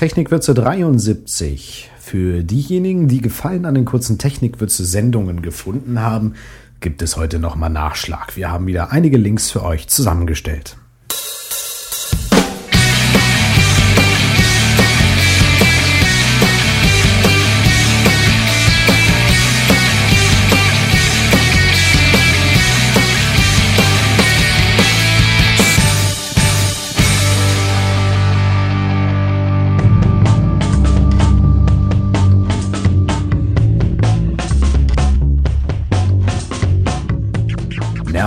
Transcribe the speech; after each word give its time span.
Technikwürze 0.00 0.54
73. 0.54 1.90
Für 2.00 2.42
diejenigen, 2.42 3.06
die 3.06 3.20
Gefallen 3.20 3.66
an 3.66 3.74
den 3.74 3.84
kurzen 3.84 4.16
Technikwürze-Sendungen 4.16 5.42
gefunden 5.42 6.00
haben, 6.00 6.36
gibt 6.80 7.02
es 7.02 7.18
heute 7.18 7.38
nochmal 7.38 7.68
Nachschlag. 7.68 8.34
Wir 8.34 8.50
haben 8.50 8.66
wieder 8.66 8.92
einige 8.92 9.18
Links 9.18 9.50
für 9.50 9.62
euch 9.62 9.88
zusammengestellt. 9.88 10.78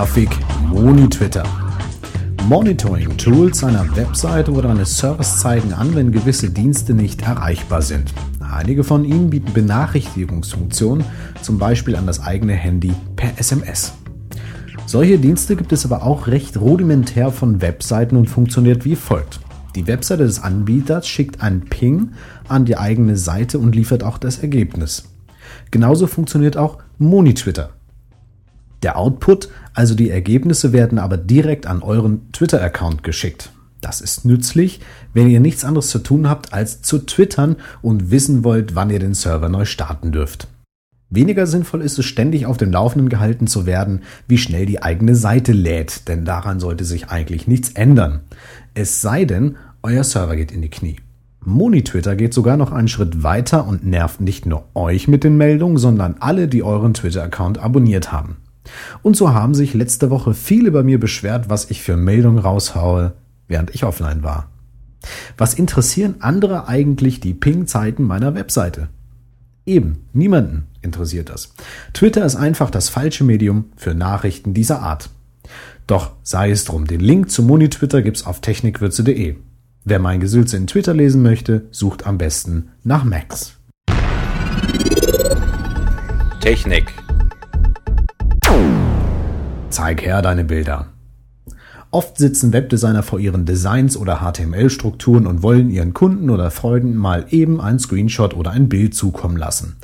Nervig 0.04 0.28
Moni-Twitter. 0.68 1.44
Monitoring-Tools 2.46 3.64
einer 3.64 3.96
Webseite 3.96 4.52
oder 4.52 4.68
eines 4.68 4.98
Servers 4.98 5.40
zeigen 5.40 5.72
an, 5.72 5.94
wenn 5.94 6.12
gewisse 6.12 6.50
Dienste 6.50 6.92
nicht 6.92 7.22
erreichbar 7.22 7.80
sind. 7.80 8.12
Einige 8.38 8.84
von 8.84 9.06
ihnen 9.06 9.30
bieten 9.30 9.54
Benachrichtigungsfunktionen, 9.54 11.06
zum 11.40 11.58
Beispiel 11.58 11.96
an 11.96 12.06
das 12.06 12.22
eigene 12.22 12.52
Handy 12.52 12.92
per 13.16 13.38
SMS. 13.38 13.94
Solche 14.84 15.18
Dienste 15.18 15.56
gibt 15.56 15.72
es 15.72 15.86
aber 15.86 16.02
auch 16.02 16.26
recht 16.26 16.60
rudimentär 16.60 17.32
von 17.32 17.62
Webseiten 17.62 18.18
und 18.18 18.28
funktioniert 18.28 18.84
wie 18.84 18.96
folgt. 18.96 19.40
Die 19.74 19.86
Webseite 19.86 20.24
des 20.24 20.42
Anbieters 20.42 21.08
schickt 21.08 21.40
einen 21.40 21.62
Ping 21.62 22.10
an 22.46 22.66
die 22.66 22.76
eigene 22.76 23.16
Seite 23.16 23.58
und 23.58 23.74
liefert 23.74 24.04
auch 24.04 24.18
das 24.18 24.36
Ergebnis. 24.36 25.04
Genauso 25.70 26.06
funktioniert 26.06 26.58
auch 26.58 26.76
MoniTwitter. 26.98 27.70
Der 28.84 28.98
Output, 28.98 29.48
also 29.72 29.94
die 29.94 30.10
Ergebnisse, 30.10 30.74
werden 30.74 30.98
aber 30.98 31.16
direkt 31.16 31.66
an 31.66 31.82
euren 31.82 32.30
Twitter-Account 32.32 33.02
geschickt. 33.02 33.50
Das 33.80 34.02
ist 34.02 34.26
nützlich, 34.26 34.80
wenn 35.14 35.30
ihr 35.30 35.40
nichts 35.40 35.64
anderes 35.64 35.88
zu 35.88 36.00
tun 36.00 36.28
habt, 36.28 36.52
als 36.52 36.82
zu 36.82 36.98
twittern 36.98 37.56
und 37.80 38.10
wissen 38.10 38.44
wollt, 38.44 38.74
wann 38.74 38.90
ihr 38.90 38.98
den 38.98 39.14
Server 39.14 39.48
neu 39.48 39.64
starten 39.64 40.12
dürft. 40.12 40.48
Weniger 41.08 41.46
sinnvoll 41.46 41.80
ist 41.80 41.98
es, 41.98 42.04
ständig 42.04 42.44
auf 42.44 42.58
dem 42.58 42.72
Laufenden 42.72 43.08
gehalten 43.08 43.46
zu 43.46 43.64
werden, 43.64 44.02
wie 44.28 44.36
schnell 44.36 44.66
die 44.66 44.82
eigene 44.82 45.16
Seite 45.16 45.52
lädt, 45.52 46.06
denn 46.08 46.26
daran 46.26 46.60
sollte 46.60 46.84
sich 46.84 47.08
eigentlich 47.08 47.46
nichts 47.46 47.70
ändern. 47.70 48.20
Es 48.74 49.00
sei 49.00 49.24
denn, 49.24 49.56
euer 49.82 50.04
Server 50.04 50.36
geht 50.36 50.52
in 50.52 50.60
die 50.60 50.70
Knie. 50.70 50.96
MoniTwitter 51.42 52.16
geht 52.16 52.34
sogar 52.34 52.58
noch 52.58 52.70
einen 52.70 52.88
Schritt 52.88 53.22
weiter 53.22 53.66
und 53.66 53.86
nervt 53.86 54.20
nicht 54.20 54.44
nur 54.44 54.64
euch 54.74 55.08
mit 55.08 55.24
den 55.24 55.38
Meldungen, 55.38 55.78
sondern 55.78 56.16
alle, 56.20 56.48
die 56.48 56.62
euren 56.62 56.92
Twitter-Account 56.92 57.58
abonniert 57.58 58.12
haben. 58.12 58.36
Und 59.02 59.16
so 59.16 59.32
haben 59.32 59.54
sich 59.54 59.74
letzte 59.74 60.10
Woche 60.10 60.34
viele 60.34 60.70
bei 60.70 60.82
mir 60.82 60.98
beschwert, 60.98 61.48
was 61.48 61.70
ich 61.70 61.82
für 61.82 61.96
Meldungen 61.96 62.38
raushaue, 62.38 63.12
während 63.48 63.74
ich 63.74 63.84
offline 63.84 64.22
war. 64.22 64.50
Was 65.36 65.54
interessieren 65.54 66.16
andere 66.20 66.66
eigentlich 66.68 67.20
die 67.20 67.34
Ping-Zeiten 67.34 68.04
meiner 68.04 68.34
Webseite? 68.34 68.88
Eben, 69.66 70.06
niemanden 70.12 70.66
interessiert 70.82 71.30
das. 71.30 71.54
Twitter 71.92 72.24
ist 72.24 72.36
einfach 72.36 72.70
das 72.70 72.88
falsche 72.88 73.24
Medium 73.24 73.66
für 73.76 73.94
Nachrichten 73.94 74.54
dieser 74.54 74.80
Art. 74.80 75.10
Doch 75.86 76.12
sei 76.22 76.50
es 76.50 76.64
drum, 76.64 76.86
den 76.86 77.00
Link 77.00 77.30
zum 77.30 77.46
Moni-Twitter 77.46 78.02
gibt's 78.02 78.26
auf 78.26 78.40
technikwürze.de. 78.40 79.36
Wer 79.84 79.98
mein 79.98 80.20
Gesülze 80.20 80.56
in 80.56 80.66
Twitter 80.66 80.94
lesen 80.94 81.22
möchte, 81.22 81.66
sucht 81.70 82.06
am 82.06 82.16
besten 82.16 82.70
nach 82.84 83.04
Max. 83.04 83.54
Technik 86.40 87.03
Zeig 89.74 90.06
her 90.06 90.22
deine 90.22 90.44
Bilder. 90.44 90.86
Oft 91.90 92.16
sitzen 92.16 92.52
Webdesigner 92.52 93.02
vor 93.02 93.18
ihren 93.18 93.44
Designs 93.44 93.96
oder 93.96 94.20
HTML-Strukturen 94.20 95.26
und 95.26 95.42
wollen 95.42 95.68
ihren 95.68 95.92
Kunden 95.92 96.30
oder 96.30 96.52
Freunden 96.52 96.94
mal 96.96 97.26
eben 97.30 97.60
ein 97.60 97.80
Screenshot 97.80 98.34
oder 98.34 98.52
ein 98.52 98.68
Bild 98.68 98.94
zukommen 98.94 99.36
lassen. 99.36 99.74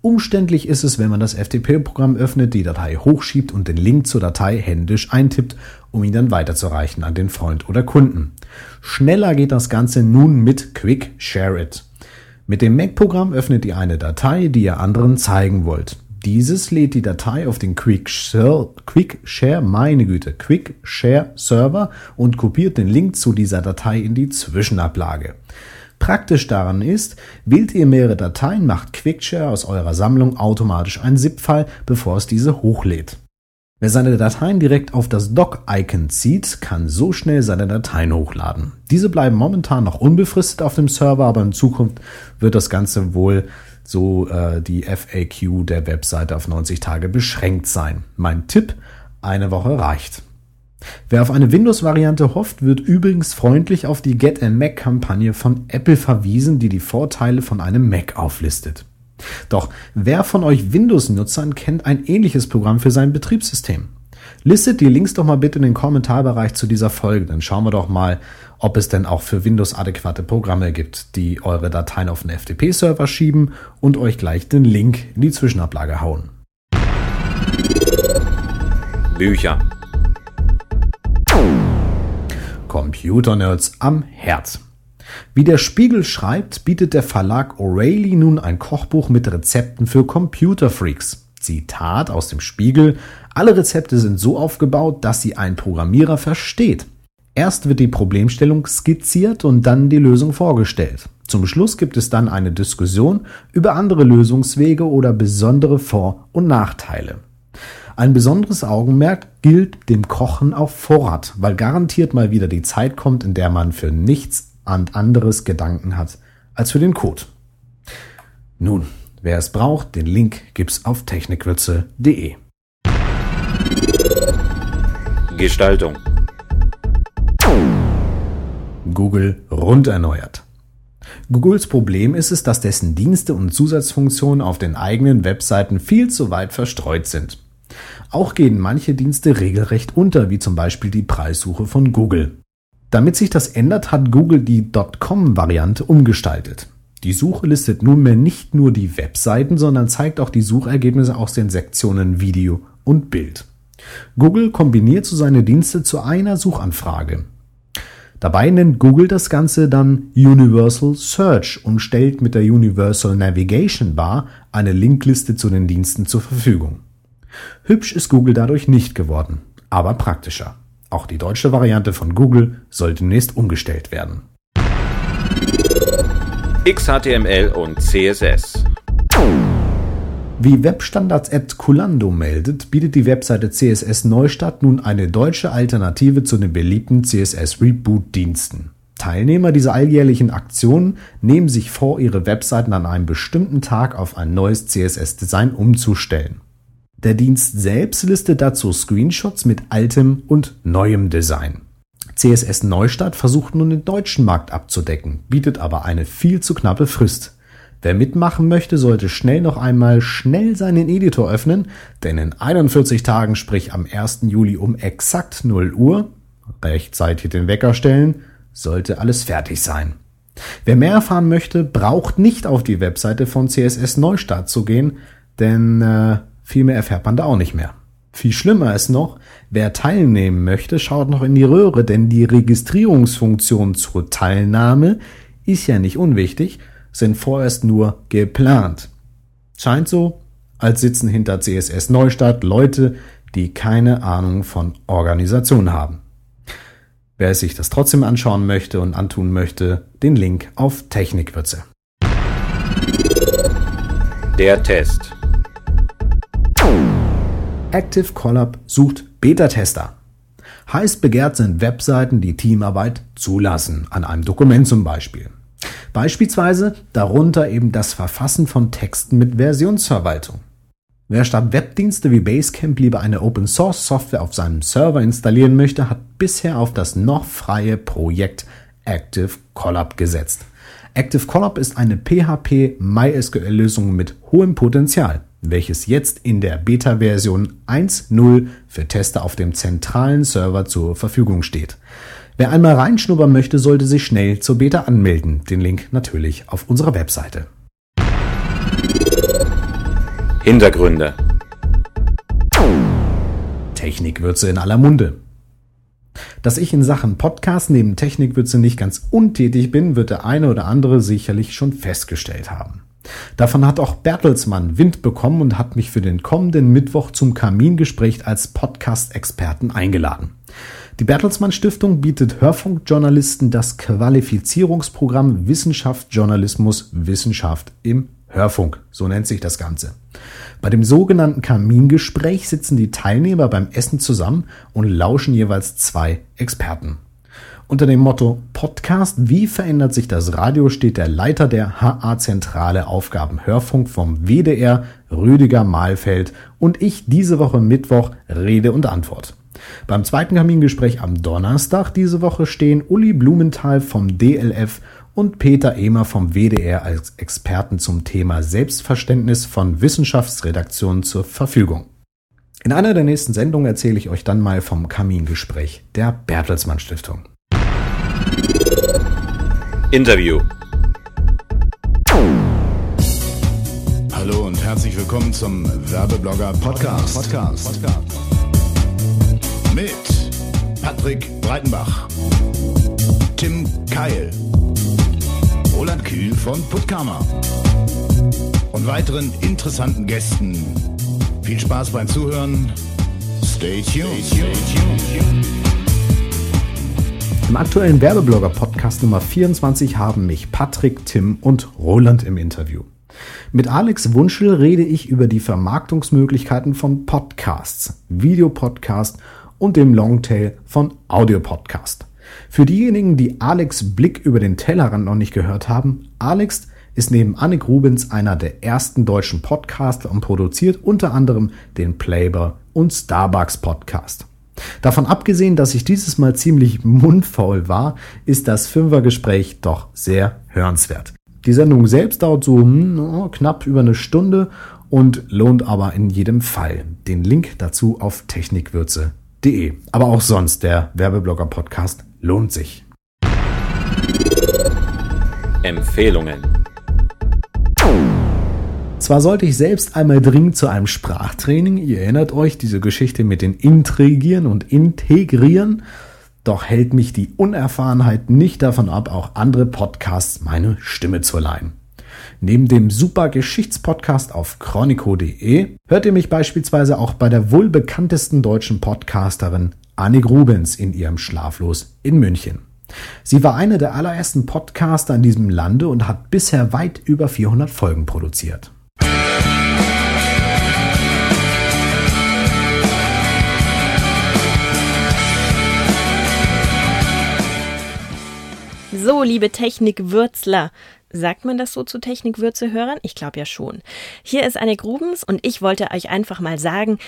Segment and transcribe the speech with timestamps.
[0.00, 4.20] Umständlich ist es, wenn man das FTP-Programm öffnet, die Datei hochschiebt und den Link zur
[4.20, 5.54] Datei händisch eintippt,
[5.92, 8.32] um ihn dann weiterzureichen an den Freund oder Kunden.
[8.80, 11.84] Schneller geht das Ganze nun mit Quick Share It.
[12.48, 15.98] Mit dem Mac-Programm öffnet ihr eine Datei, die ihr anderen zeigen wollt.
[16.26, 22.78] Dieses lädt die Datei auf den Quick Share, meine Güte, Quick Share Server und kopiert
[22.78, 25.36] den Link zu dieser Datei in die Zwischenablage.
[26.00, 31.66] Praktisch daran ist, wählt ihr mehrere Dateien, macht Quickshare aus eurer Sammlung automatisch ein ZIP-File,
[31.86, 33.18] bevor es diese hochlädt.
[33.78, 38.72] Wer seine Dateien direkt auf das Dock-Icon zieht, kann so schnell seine Dateien hochladen.
[38.90, 42.00] Diese bleiben momentan noch unbefristet auf dem Server, aber in Zukunft
[42.40, 43.44] wird das Ganze wohl
[43.86, 48.04] so äh, die FAQ der Webseite auf 90 Tage beschränkt sein.
[48.16, 48.74] Mein Tipp,
[49.22, 50.22] eine Woche reicht.
[51.08, 55.96] Wer auf eine Windows-Variante hofft, wird übrigens freundlich auf die Get a Mac-Kampagne von Apple
[55.96, 58.84] verwiesen, die die Vorteile von einem Mac auflistet.
[59.48, 63.88] Doch wer von euch Windows-Nutzern kennt ein ähnliches Programm für sein Betriebssystem?
[64.46, 67.72] Listet die Links doch mal bitte in den Kommentarbereich zu dieser Folge, dann schauen wir
[67.72, 68.20] doch mal,
[68.60, 73.08] ob es denn auch für Windows adäquate Programme gibt, die eure Dateien auf den FTP-Server
[73.08, 76.30] schieben und euch gleich den Link in die Zwischenablage hauen.
[79.18, 79.58] Bücher.
[82.68, 84.60] Computernerds am Herz.
[85.34, 91.25] Wie der Spiegel schreibt, bietet der Verlag O'Reilly nun ein Kochbuch mit Rezepten für Computerfreaks.
[91.46, 92.98] Zitat aus dem Spiegel,
[93.34, 96.86] alle Rezepte sind so aufgebaut, dass sie ein Programmierer versteht.
[97.34, 101.08] Erst wird die Problemstellung skizziert und dann die Lösung vorgestellt.
[101.28, 107.18] Zum Schluss gibt es dann eine Diskussion über andere Lösungswege oder besondere Vor- und Nachteile.
[107.94, 113.24] Ein besonderes Augenmerk gilt dem Kochen auf Vorrat, weil garantiert mal wieder die Zeit kommt,
[113.24, 116.18] in der man für nichts anderes Gedanken hat
[116.54, 117.22] als für den Code.
[118.58, 118.86] Nun,
[119.26, 122.36] wer es braucht, den Link gibt's auf technikwürze.de.
[125.36, 125.98] Gestaltung
[128.94, 130.44] Google rund erneuert.
[131.30, 136.30] Googles Problem ist es, dass dessen Dienste und Zusatzfunktionen auf den eigenen Webseiten viel zu
[136.30, 137.38] weit verstreut sind.
[138.10, 142.38] Auch gehen manche Dienste regelrecht unter, wie zum Beispiel die Preissuche von Google.
[142.90, 146.68] Damit sich das ändert, hat Google die .com-Variante umgestaltet.
[147.06, 151.50] Die Suche listet nunmehr nicht nur die Webseiten, sondern zeigt auch die Suchergebnisse aus den
[151.50, 153.44] Sektionen Video und Bild.
[154.18, 157.26] Google kombiniert so seine Dienste zu einer Suchanfrage.
[158.18, 164.26] Dabei nennt Google das Ganze dann Universal Search und stellt mit der Universal Navigation Bar
[164.50, 166.80] eine Linkliste zu den Diensten zur Verfügung.
[167.62, 170.56] Hübsch ist Google dadurch nicht geworden, aber praktischer.
[170.90, 174.22] Auch die deutsche Variante von Google soll demnächst umgestellt werden.
[176.68, 178.64] XHTML und CSS.
[180.40, 186.52] Wie Webstandards-App Kulando meldet, bietet die Webseite CSS Neustadt nun eine deutsche Alternative zu den
[186.52, 188.70] beliebten CSS Reboot-Diensten.
[188.98, 194.34] Teilnehmer dieser alljährlichen Aktion nehmen sich vor, ihre Webseiten an einem bestimmten Tag auf ein
[194.34, 196.40] neues CSS-Design umzustellen.
[196.96, 201.65] Der Dienst selbst listet dazu Screenshots mit altem und neuem Design.
[202.16, 207.36] CSS Neustadt versucht nun den deutschen Markt abzudecken, bietet aber eine viel zu knappe Frist.
[207.82, 211.68] Wer mitmachen möchte, sollte schnell noch einmal schnell seinen Editor öffnen,
[212.02, 214.20] denn in 41 Tagen, sprich am 1.
[214.22, 216.10] Juli um exakt 0 Uhr,
[216.64, 218.22] rechtzeitig den Wecker stellen,
[218.52, 219.94] sollte alles fertig sein.
[220.64, 224.98] Wer mehr erfahren möchte, braucht nicht auf die Webseite von CSS Neustart zu gehen,
[225.38, 227.74] denn äh, viel mehr erfährt man da auch nicht mehr.
[228.16, 229.18] Viel schlimmer ist noch,
[229.50, 235.00] wer teilnehmen möchte, schaut noch in die Röhre, denn die Registrierungsfunktion zur Teilnahme
[235.44, 236.58] ist ja nicht unwichtig
[236.92, 238.88] sind vorerst nur geplant.
[239.58, 240.22] Scheint so,
[240.56, 242.94] als sitzen hinter CSS Neustadt Leute,
[243.34, 245.98] die keine Ahnung von Organisation haben.
[247.18, 251.64] Wer sich das trotzdem anschauen möchte und antun möchte, den Link auf Technikwürze.
[254.38, 255.14] Der Test.
[257.72, 259.94] Active Collab sucht Beta-Tester.
[260.72, 265.30] Heiß begehrt sind Webseiten, die Teamarbeit zulassen, an einem Dokument zum Beispiel.
[265.92, 270.40] Beispielsweise darunter eben das Verfassen von Texten mit Versionsverwaltung.
[271.08, 275.90] Wer statt Webdienste wie Basecamp lieber eine Open Source Software auf seinem Server installieren möchte,
[275.90, 278.46] hat bisher auf das noch freie Projekt
[278.84, 280.44] Active Collab gesetzt.
[280.94, 287.54] Active Collab ist eine PHP MySQL Lösung mit hohem Potenzial, welches jetzt in der Beta-Version
[287.66, 291.76] 1.0 für Tester auf dem zentralen Server zur Verfügung steht.
[292.36, 295.42] Wer einmal reinschnuppern möchte, sollte sich schnell zur Beta anmelden.
[295.44, 297.46] Den Link natürlich auf unserer Webseite.
[300.44, 301.14] Hintergründe.
[303.74, 305.14] Technikwürze in aller Munde.
[306.42, 310.66] Dass ich in Sachen Podcast neben Technikwürze nicht ganz untätig bin, wird der eine oder
[310.66, 312.85] andere sicherlich schon festgestellt haben.
[313.36, 318.26] Davon hat auch Bertelsmann Wind bekommen und hat mich für den kommenden Mittwoch zum Kamingespräch
[318.26, 320.32] als Podcast-Experten eingeladen.
[320.98, 328.80] Die Bertelsmann Stiftung bietet Hörfunkjournalisten das Qualifizierungsprogramm Wissenschaft, Journalismus, Wissenschaft im Hörfunk.
[328.90, 329.94] So nennt sich das Ganze.
[330.60, 336.98] Bei dem sogenannten Kamingespräch sitzen die Teilnehmer beim Essen zusammen und lauschen jeweils zwei Experten.
[337.68, 343.44] Unter dem Motto Podcast Wie verändert sich das Radio steht der Leiter der HA-Zentrale Aufgaben
[343.44, 349.34] Hörfunk vom WDR, Rüdiger Mahlfeld und ich diese Woche Mittwoch Rede und Antwort.
[349.88, 354.80] Beim zweiten Kamingespräch am Donnerstag diese Woche stehen Uli Blumenthal vom DLF
[355.14, 361.86] und Peter Ehmer vom WDR als Experten zum Thema Selbstverständnis von Wissenschaftsredaktionen zur Verfügung.
[362.62, 367.24] In einer der nächsten Sendungen erzähle ich euch dann mal vom Kamingespräch der Bertelsmann Stiftung.
[369.92, 370.40] Interview.
[374.12, 377.14] Hallo und herzlich willkommen zum Werbeblogger Podcast.
[377.14, 377.82] Podcast.
[377.82, 378.02] Podcast
[379.74, 379.92] mit
[380.82, 382.08] Patrick Breitenbach,
[383.36, 384.30] Tim Keil,
[385.76, 387.24] Roland Kühl von Puttkammer
[388.72, 390.56] und weiteren interessanten Gästen.
[391.42, 392.72] Viel Spaß beim Zuhören.
[393.44, 394.24] Stay tuned.
[394.24, 395.85] Stay tuned.
[397.48, 402.82] Im aktuellen Werbeblogger Podcast Nummer 24 haben mich Patrick, Tim und Roland im Interview.
[403.52, 409.18] Mit Alex Wunschel rede ich über die Vermarktungsmöglichkeiten von Podcasts, Videopodcast
[409.58, 412.06] und dem Longtail von Audiopodcast.
[412.50, 417.36] Für diejenigen, die Alex Blick über den Tellerrand noch nicht gehört haben, Alex ist neben
[417.36, 423.58] Annik Rubens einer der ersten deutschen Podcaster und produziert unter anderem den Playboy und Starbucks
[423.58, 424.26] Podcast.
[424.82, 431.12] Davon abgesehen, dass ich dieses Mal ziemlich mundfaul war, ist das Fünfergespräch doch sehr hörenswert.
[431.44, 434.50] Die Sendung selbst dauert so hm, knapp über eine Stunde
[434.90, 436.84] und lohnt aber in jedem Fall.
[437.06, 439.12] Den Link dazu auf Technikwürze
[439.46, 439.74] www.werbeblocker.de.
[439.92, 442.84] Aber auch sonst, der Werbeblogger Podcast lohnt sich.
[445.62, 446.65] Empfehlungen.
[448.98, 453.42] Zwar sollte ich selbst einmal dringend zu einem Sprachtraining, ihr erinnert euch, diese Geschichte mit
[453.42, 455.82] den Intrigieren und Integrieren,
[456.44, 461.72] Doch hält mich die Unerfahrenheit nicht davon ab, auch andere Podcasts meine Stimme zu leihen.
[462.40, 468.42] Neben dem super Geschichtspodcast auf chronico.de hört ihr mich beispielsweise auch bei der wohl bekanntesten
[468.42, 472.60] deutschen Podcasterin Annik Rubens in ihrem Schlaflos in München.
[473.24, 477.68] Sie war eine der allerersten Podcaster in diesem Lande und hat bisher weit über 400
[477.68, 478.72] Folgen produziert.
[489.26, 490.72] Liebe Technikwürzler.
[491.10, 492.98] Sagt man das so zu Technikwürze-Hörern?
[493.02, 493.82] Ich glaube ja schon.
[494.22, 496.98] Hier ist Anne Grubens und ich wollte euch einfach mal sagen,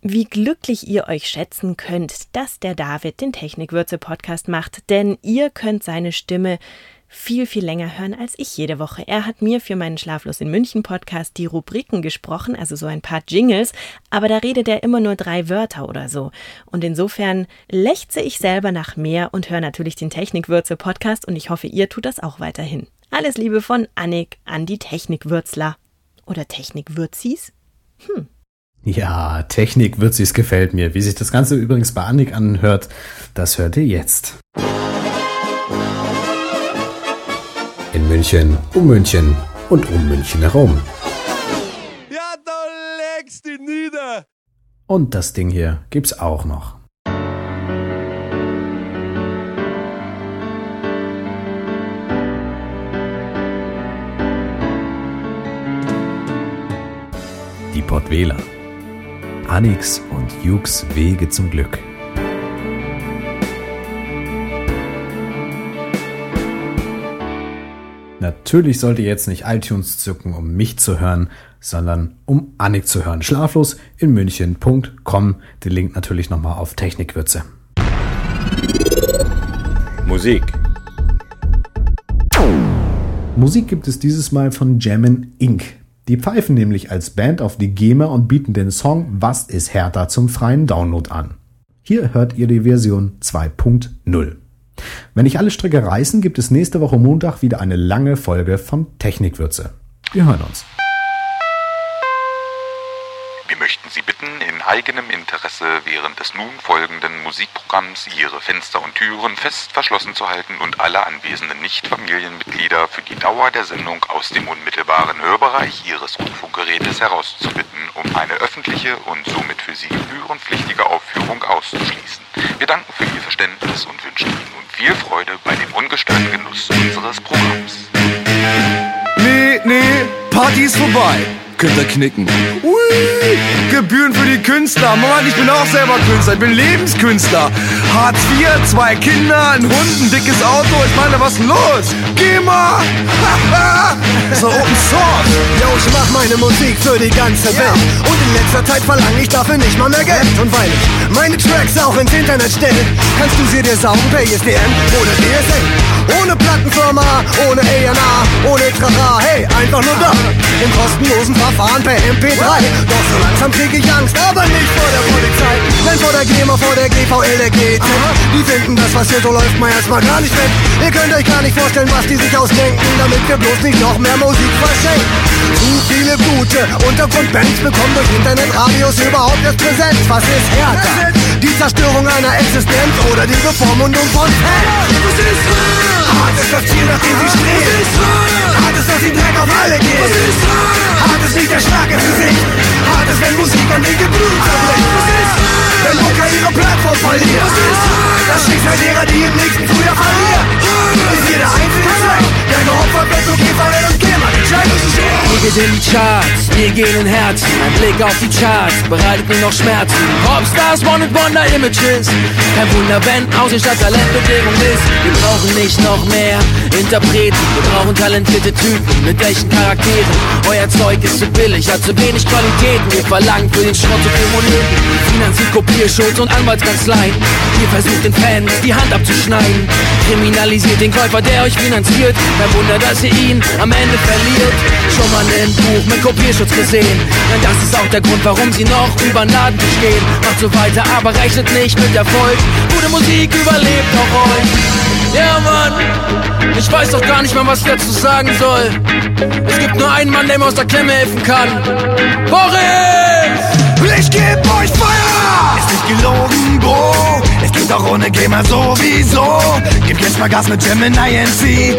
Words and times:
wie 0.00 0.24
glücklich 0.24 0.86
ihr 0.86 1.08
euch 1.08 1.28
schätzen 1.28 1.76
könnt, 1.76 2.34
dass 2.34 2.60
der 2.60 2.74
David 2.74 3.20
den 3.20 3.32
Technikwürze-Podcast 3.32 4.48
macht, 4.48 4.88
denn 4.90 5.18
ihr 5.22 5.50
könnt 5.50 5.82
seine 5.82 6.12
Stimme 6.12 6.58
viel, 7.08 7.46
viel 7.46 7.64
länger 7.64 7.98
hören 7.98 8.14
als 8.14 8.34
ich 8.36 8.56
jede 8.56 8.78
Woche. 8.78 9.02
Er 9.06 9.26
hat 9.26 9.42
mir 9.42 9.60
für 9.60 9.76
meinen 9.76 9.98
Schlaflos 9.98 10.40
in 10.40 10.50
München 10.50 10.82
Podcast 10.82 11.38
die 11.38 11.46
Rubriken 11.46 12.02
gesprochen, 12.02 12.54
also 12.54 12.76
so 12.76 12.86
ein 12.86 13.00
paar 13.00 13.22
Jingles, 13.26 13.72
aber 14.10 14.28
da 14.28 14.38
redet 14.38 14.68
er 14.68 14.82
immer 14.82 15.00
nur 15.00 15.16
drei 15.16 15.48
Wörter 15.48 15.88
oder 15.88 16.08
so. 16.08 16.30
Und 16.66 16.84
insofern 16.84 17.46
lechze 17.70 18.20
ich 18.20 18.38
selber 18.38 18.70
nach 18.70 18.96
mehr 18.96 19.32
und 19.32 19.50
höre 19.50 19.60
natürlich 19.60 19.96
den 19.96 20.10
Technikwürze 20.10 20.76
Podcast 20.76 21.26
und 21.26 21.34
ich 21.34 21.50
hoffe, 21.50 21.66
ihr 21.66 21.88
tut 21.88 22.04
das 22.04 22.20
auch 22.20 22.40
weiterhin. 22.40 22.86
Alles 23.10 23.38
Liebe 23.38 23.62
von 23.62 23.88
Annik 23.94 24.38
an 24.44 24.66
die 24.66 24.78
Technikwürzler. 24.78 25.76
Oder 26.26 26.46
Technikwürzis? 26.46 27.52
Hm. 28.06 28.28
Ja, 28.84 29.42
Technikwürzis 29.44 30.34
gefällt 30.34 30.74
mir. 30.74 30.94
Wie 30.94 31.00
sich 31.00 31.14
das 31.14 31.32
Ganze 31.32 31.54
übrigens 31.56 31.92
bei 31.92 32.04
Annik 32.04 32.34
anhört, 32.34 32.88
das 33.34 33.58
hört 33.58 33.76
ihr 33.76 33.86
jetzt. 33.86 34.38
In 37.94 38.06
München, 38.06 38.58
um 38.74 38.86
München 38.86 39.34
und 39.70 39.88
um 39.90 40.08
München 40.08 40.42
herum. 40.42 40.78
Ja, 42.10 42.34
da 42.44 42.52
legst 43.18 43.46
du 43.46 43.56
nieder! 43.56 44.26
Und 44.86 45.14
das 45.14 45.32
Ding 45.32 45.48
hier 45.48 45.84
gibt's 45.88 46.18
auch 46.18 46.44
noch. 46.44 46.76
Die 57.74 57.82
Pottwähler. 57.82 58.36
Anix 59.48 60.02
und 60.10 60.30
Jukes 60.44 60.84
Wege 60.94 61.30
zum 61.30 61.50
Glück. 61.50 61.78
Natürlich 68.28 68.78
sollt 68.78 68.98
ihr 68.98 69.06
jetzt 69.06 69.26
nicht 69.26 69.44
iTunes 69.46 69.96
zücken, 69.96 70.34
um 70.34 70.52
mich 70.52 70.78
zu 70.78 71.00
hören, 71.00 71.30
sondern 71.60 72.16
um 72.26 72.52
Annik 72.58 72.86
zu 72.86 73.06
hören. 73.06 73.22
Schlaflos 73.22 73.78
in 73.96 74.12
München.com. 74.12 75.36
Den 75.64 75.72
Link 75.72 75.94
natürlich 75.94 76.28
nochmal 76.28 76.58
auf 76.58 76.74
Technikwürze. 76.74 77.44
Musik. 80.06 80.42
Musik 83.34 83.66
gibt 83.66 83.88
es 83.88 83.98
dieses 83.98 84.30
Mal 84.30 84.52
von 84.52 84.78
Jammin 84.78 85.32
Inc. 85.38 85.64
Die 86.06 86.18
pfeifen 86.18 86.54
nämlich 86.54 86.90
als 86.90 87.08
Band 87.08 87.40
auf 87.40 87.56
die 87.56 87.74
GEMA 87.74 88.04
und 88.04 88.28
bieten 88.28 88.52
den 88.52 88.70
Song 88.70 89.06
Was 89.20 89.44
ist 89.44 89.72
härter 89.72 90.08
zum 90.08 90.28
freien 90.28 90.66
Download 90.66 91.10
an. 91.10 91.34
Hier 91.82 92.12
hört 92.12 92.36
ihr 92.36 92.46
die 92.46 92.60
Version 92.60 93.12
2.0. 93.22 94.36
Wenn 95.14 95.24
nicht 95.24 95.38
alle 95.38 95.50
Stricke 95.50 95.84
reißen, 95.84 96.20
gibt 96.20 96.38
es 96.38 96.50
nächste 96.50 96.80
Woche 96.80 96.98
Montag 96.98 97.42
wieder 97.42 97.60
eine 97.60 97.76
lange 97.76 98.16
Folge 98.16 98.58
von 98.58 98.98
Technikwürze. 98.98 99.74
Wir 100.12 100.24
hören 100.24 100.42
uns. 100.42 100.64
Wir 103.48 103.56
möchten 103.56 103.88
Sie 103.88 104.02
bitten, 104.02 104.26
in 104.46 104.60
eigenem 104.60 105.08
Interesse 105.08 105.80
während 105.86 106.20
des 106.20 106.34
nun 106.34 106.50
folgenden 106.58 107.22
Musikprogramms 107.22 108.06
Ihre 108.20 108.42
Fenster 108.42 108.84
und 108.84 108.94
Türen 108.94 109.36
fest 109.36 109.72
verschlossen 109.72 110.14
zu 110.14 110.28
halten 110.28 110.58
und 110.58 110.80
alle 110.80 111.06
anwesenden 111.06 111.58
Nicht-Familienmitglieder 111.62 112.88
für 112.88 113.00
die 113.00 113.16
Dauer 113.16 113.50
der 113.50 113.64
Sendung 113.64 114.04
aus 114.08 114.28
dem 114.28 114.46
unmittelbaren 114.48 115.22
Hörbereich 115.22 115.88
Ihres 115.88 116.18
Rundfunkgerätes 116.18 117.00
herauszubitten, 117.00 117.80
um 117.94 118.14
eine 118.14 118.34
öffentliche 118.34 118.96
und 118.96 119.24
somit 119.26 119.62
für 119.62 119.74
Sie 119.74 119.88
gebührenpflichtige 119.88 120.84
Aufführung 120.84 121.42
auszuschließen. 121.42 122.24
Wir 122.58 122.66
danken 122.66 122.92
für 122.92 123.04
Ihr 123.04 123.22
Verständnis 123.22 123.86
und 123.86 124.04
wünschen 124.04 124.28
Ihnen 124.28 124.52
nun 124.54 124.67
viel 124.78 124.94
Freude 124.94 125.32
bei 125.42 125.56
dem 125.56 125.72
ungestörten 125.74 126.30
Genuss 126.30 126.70
unseres 126.70 127.20
Programms. 127.20 127.90
Nee, 129.16 129.60
nee, 129.64 130.06
Party 130.30 130.62
ist 130.62 130.76
vorbei. 130.76 131.16
Könnt 131.58 131.76
ihr 131.76 131.84
knicken. 131.88 132.24
Ui, 132.62 133.38
Gebühren 133.72 134.14
für 134.14 134.24
die 134.24 134.38
Künstler. 134.38 134.94
Mann, 134.94 135.26
ich 135.26 135.34
bin 135.34 135.50
auch 135.50 135.66
selber 135.66 135.94
Künstler. 136.08 136.34
Ich 136.34 136.38
bin 136.38 136.52
Lebenskünstler. 136.52 137.50
Hartz 137.92 138.18
IV, 138.38 138.46
zwei 138.70 138.94
Kinder, 138.94 139.50
ein 139.50 139.64
Hund, 139.64 140.00
ein 140.00 140.08
dickes 140.08 140.40
Auto. 140.40 140.76
Ich 140.86 140.94
meine, 140.94 141.18
was 141.18 141.32
ist 141.32 141.44
los? 141.44 141.96
Geh 142.14 142.38
mal! 142.38 142.78
so 144.40 144.46
Open 144.46 144.76
Source. 144.88 145.34
Yo, 145.60 145.66
ich 145.76 145.92
mach 145.92 146.08
meine 146.10 146.36
Musik 146.36 146.76
für 146.78 146.96
die 146.96 147.10
ganze 147.10 147.48
Welt. 147.48 147.82
Und 148.06 148.18
in 148.28 148.34
letzter 148.34 148.64
Zeit 148.64 148.82
verlange 148.84 149.20
ich 149.20 149.28
dafür 149.28 149.58
nicht 149.58 149.76
mal 149.76 149.88
mehr 149.88 150.04
Geld. 150.04 150.28
Und 150.40 150.52
weil 150.52 150.68
ich 150.68 151.16
meine 151.16 151.36
Tracks 151.36 151.76
auch 151.76 151.96
ins 151.96 152.12
Internet 152.12 152.52
stelle, 152.52 152.86
kannst 153.18 153.36
du 153.36 153.44
sie 153.50 153.62
dir 153.62 153.76
saugen 153.76 153.98
per 154.12 154.22
ISDN 154.22 154.70
oder 154.94 155.10
DSL. 155.10 155.97
Ohne 156.16 156.36
Plattenfirma, 156.36 157.24
ohne 157.48 157.60
A&R, 157.60 157.92
ohne 158.48 158.72
Trara, 158.78 159.20
hey, 159.20 159.44
einfach 159.44 159.82
nur 159.84 159.96
da. 160.00 160.12
Im 160.62 160.70
kostenlosen 160.74 161.34
Verfahren 161.36 161.82
per 161.82 161.96
MP3. 161.96 162.40
Doch 162.88 163.04
so 163.12 163.16
langsam 163.22 163.50
krieg 163.52 163.72
ich 163.72 163.84
Angst, 163.92 164.16
aber 164.18 164.42
nicht 164.46 164.70
vor 164.74 164.88
der 164.88 165.04
Polizei. 165.04 165.54
Nein, 165.84 165.98
vor 165.98 166.12
der 166.12 166.24
GEMA, 166.24 166.56
vor 166.56 166.74
der 166.74 166.88
GVL, 166.88 167.38
der 167.38 167.50
GZ. 167.50 167.84
Die 168.34 168.42
finden 168.42 168.76
das, 168.76 168.92
was 168.94 169.08
hier 169.08 169.20
so 169.20 169.32
läuft, 169.32 169.58
mal 169.60 169.70
erstmal 169.70 170.00
gar 170.02 170.20
nicht 170.20 170.34
fett. 170.34 170.50
Ihr 170.82 170.90
könnt 170.90 171.14
euch 171.14 171.24
gar 171.24 171.42
nicht 171.42 171.56
vorstellen, 171.56 171.90
was 171.94 172.06
die 172.06 172.16
sich 172.16 172.36
ausdenken, 172.36 172.88
damit 172.98 173.22
wir 173.28 173.36
bloß 173.36 173.60
nicht 173.62 173.80
noch 173.80 173.98
mehr 173.98 174.16
Musik 174.16 174.52
verschenken. 174.58 175.06
Zu 175.54 175.70
viele 175.92 176.16
gute 176.16 176.60
Untergrundbands 176.88 177.60
bekommen 177.60 177.94
durch 177.94 178.10
Internetradios 178.16 178.98
überhaupt 178.98 179.38
erst 179.44 179.58
Präsenz. 179.58 179.98
Was 180.08 180.24
ist 180.24 180.48
härter? 180.56 181.12
Die 181.40 181.52
Zerstörung 181.58 182.06
einer 182.06 182.34
Existenz 182.38 182.92
oder 183.12 183.26
die 183.26 183.38
Bevormundung 183.46 184.06
von 184.12 184.26
Fans? 184.26 185.97
Hart 186.16 186.36
ist 186.40 186.52
das 186.52 186.64
Ziel, 186.64 186.84
nach 186.86 187.00
dem 187.00 187.16
sie 187.20 187.30
streben. 187.36 187.72
Hart 188.58 188.76
ist, 188.78 188.88
dass 188.88 189.00
sie 189.00 189.12
Dreck 189.12 189.36
auf 189.36 189.50
alle 189.62 189.78
geht. 189.78 190.12
Hart 191.04 191.22
ist 191.24 191.36
nicht 191.36 191.50
der 191.50 191.60
Schlag 191.60 191.88
ins 191.90 192.04
Gesicht. 192.04 192.44
Hart 192.88 193.08
ist, 193.08 193.20
wenn 193.20 193.36
Musik 193.36 193.68
an 193.74 193.82
linke 193.82 194.08
Blut 194.08 194.38
zerbricht. 194.46 194.88
Wenn 195.84 195.96
Mucker 196.02 196.28
ihre 196.28 196.52
Plattform 196.52 196.96
verliert. 196.96 197.52
Das 198.28 198.40
Schicksal 198.46 198.76
derer, 198.78 199.06
die 199.06 199.22
im 199.28 199.34
nächsten 199.36 199.64
Frühjahr 199.68 199.96
verlieren. 199.96 200.46
Ist 201.12 201.26
jeder 201.28 201.48
einzelne 201.48 201.92
Zweck, 202.02 202.24
der 202.50 202.60
geopfert 202.64 203.08
wird, 203.10 203.24
so 203.26 203.34
GEMA. 203.36 203.77
Gehen 205.40 205.54
in 205.54 205.70
die 205.70 205.90
Charts, 205.90 206.50
wir 206.56 206.70
gehen 206.70 207.00
in 207.00 207.06
Herzen. 207.06 207.46
Ein 207.64 207.72
Blick 207.78 208.02
auf 208.02 208.14
die 208.20 208.28
Charts 208.28 208.74
bereitet 208.90 209.28
mir 209.28 209.36
noch 209.36 209.52
Schmerzen. 209.52 209.94
Popstars, 210.26 210.82
One-and-Wonder 210.82 211.46
Images. 211.54 212.10
Kein 212.56 212.68
Wunder, 212.74 212.98
wenn 213.06 213.22
Aussehen 213.38 213.60
statt 213.60 213.78
Talentbedingung 213.78 214.54
ist. 214.54 214.82
Wir 215.04 215.12
brauchen 215.22 215.54
nicht 215.54 215.78
noch 215.84 216.04
mehr 216.06 216.40
Interpreten. 216.76 217.36
Wir 217.54 217.70
brauchen 217.70 217.94
talentierte 217.94 218.52
Typen 218.52 219.04
mit 219.04 219.22
echten 219.22 219.48
Charakteren. 219.48 220.10
Euer 220.48 220.68
Zeug 220.70 220.98
ist 221.04 221.20
zu 221.20 221.26
billig, 221.26 221.70
hat 221.70 221.84
zu 221.84 221.96
wenig 221.96 222.26
Qualitäten. 222.26 222.90
Wir 222.90 223.04
verlangen 223.04 223.48
für 223.52 223.62
den 223.62 223.74
Schrott 223.74 224.02
zu 224.02 224.10
viel 224.10 224.28
Moneten. 224.34 224.76
Finanziert 225.12 225.52
Kopierschutz 225.52 226.18
und 226.18 226.34
Anwaltskanzleien. 226.34 227.14
Ihr 227.62 227.68
versucht 227.68 228.04
den 228.04 228.12
Fans 228.12 228.50
die 228.64 228.74
Hand 228.74 228.92
abzuschneiden. 228.92 229.68
Kriminalisiert 230.08 230.80
den 230.80 230.90
Käufer, 230.90 231.22
der 231.22 231.44
euch 231.44 231.54
finanziert. 231.54 232.16
Kein 232.38 232.54
Wunder, 232.58 232.78
dass 232.78 233.04
ihr 233.04 233.12
ihn 233.12 233.40
am 233.60 233.70
Ende 233.70 233.98
verliert. 234.02 234.54
Schon 234.90 235.10
mal 235.12 235.27
ein 235.42 235.52
Buch 235.54 235.84
mit 235.86 236.02
Kopierschutz 236.02 236.54
gesehen. 236.54 236.98
Denn 237.32 237.42
das 237.42 237.62
ist 237.62 237.74
auch 237.74 237.88
der 237.90 238.00
Grund, 238.00 238.24
warum 238.24 238.52
sie 238.52 238.64
noch 238.64 238.90
über 239.04 239.24
den 239.24 239.32
Laden 239.32 239.58
stehen. 239.78 240.02
Macht 240.22 240.40
so 240.40 240.52
weiter, 240.54 240.84
aber 240.96 241.14
rechnet 241.14 241.52
nicht 241.54 241.78
mit 241.78 241.94
Erfolg. 241.94 242.38
Gute 242.74 242.88
Musik 242.88 243.34
überlebt 243.34 243.92
auch 243.94 244.30
euch. 244.30 244.78
Ja, 245.14 245.40
Mann, 245.40 245.72
ich 246.58 246.70
weiß 246.70 246.90
doch 246.90 247.00
gar 247.00 247.22
nicht 247.22 247.34
mal, 247.34 247.46
was 247.46 247.60
ich 247.60 247.66
dazu 247.66 247.90
sagen 247.90 248.30
soll. 248.38 248.70
Es 249.46 249.58
gibt 249.58 249.76
nur 249.76 249.90
einen 249.90 250.10
Mann, 250.10 250.26
der 250.28 250.38
mir 250.38 250.46
aus 250.46 250.54
der 250.54 250.66
Klemme 250.66 250.92
helfen 250.92 251.22
kann. 251.22 251.48
Boris! 252.28 253.58
Ich 253.98 254.10
geb 254.10 254.38
euch 254.60 254.70
Feuer! 254.70 255.58
Ist 255.58 255.72
nicht 255.72 256.00
gelogen, 256.00 256.60
Bro. 256.60 257.27
Es 257.42 257.52
geht 257.52 257.72
auch 257.72 257.84
ohne 257.90 258.10
Gamer 258.10 258.44
sowieso. 258.44 259.40
Gib 259.86 260.00
jetzt 260.00 260.18
mal 260.18 260.28
Gas 260.28 260.48
mit 260.48 260.60
Gemini 260.64 260.96
NC 260.96 261.76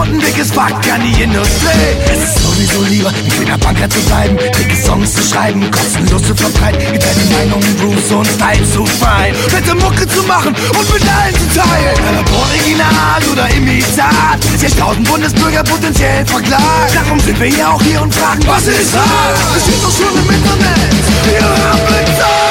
und 0.00 0.08
ein 0.08 0.20
dickes 0.20 0.50
Fuck 0.52 0.72
an 0.92 1.02
die 1.02 1.22
Industrie. 1.22 1.96
Es 2.12 2.22
ist 2.22 2.42
sowieso 2.42 2.82
lieber, 2.84 3.08
ein 3.08 3.28
kleiner 3.28 3.58
Banker 3.58 3.88
zu 3.90 4.00
bleiben, 4.00 4.36
dicke 4.36 4.76
Songs 4.76 5.12
zu 5.14 5.22
schreiben, 5.22 5.70
kostenlos 5.70 6.22
zu 6.22 6.34
verbreiten, 6.34 6.92
geteilte 6.92 7.24
Meinungen, 7.32 7.76
Grooves 7.78 8.10
und 8.12 8.26
Style 8.26 8.70
zu 8.72 8.86
fein. 8.86 9.34
Fette 9.48 9.74
Mucke 9.74 10.06
zu 10.06 10.22
machen 10.24 10.54
und 10.54 10.94
mit 10.94 11.02
allen 11.02 11.34
zu 11.34 11.58
teilen. 11.58 11.96
Ob 12.20 12.32
Original 12.46 13.22
oder 13.32 13.48
Imitat, 13.50 14.44
ist 14.54 14.62
jetzt 14.62 14.78
tausend 14.78 15.08
Bundesbürger 15.08 15.64
potenziell 15.64 16.24
verklagt. 16.26 16.94
Darum 16.94 17.18
sind 17.20 17.38
wir 17.40 17.48
ja 17.48 17.72
auch 17.72 17.82
hier 17.82 18.00
und 18.00 18.14
fragen, 18.14 18.42
was 18.46 18.66
ist 18.66 18.94
das? 18.94 19.56
Es 19.56 19.62
steht 19.64 19.82
doch 19.82 19.90
schon 19.90 20.14
im 20.14 20.30
Internet. 20.30 20.94
Wir 21.24 21.42
haben. 21.42 22.49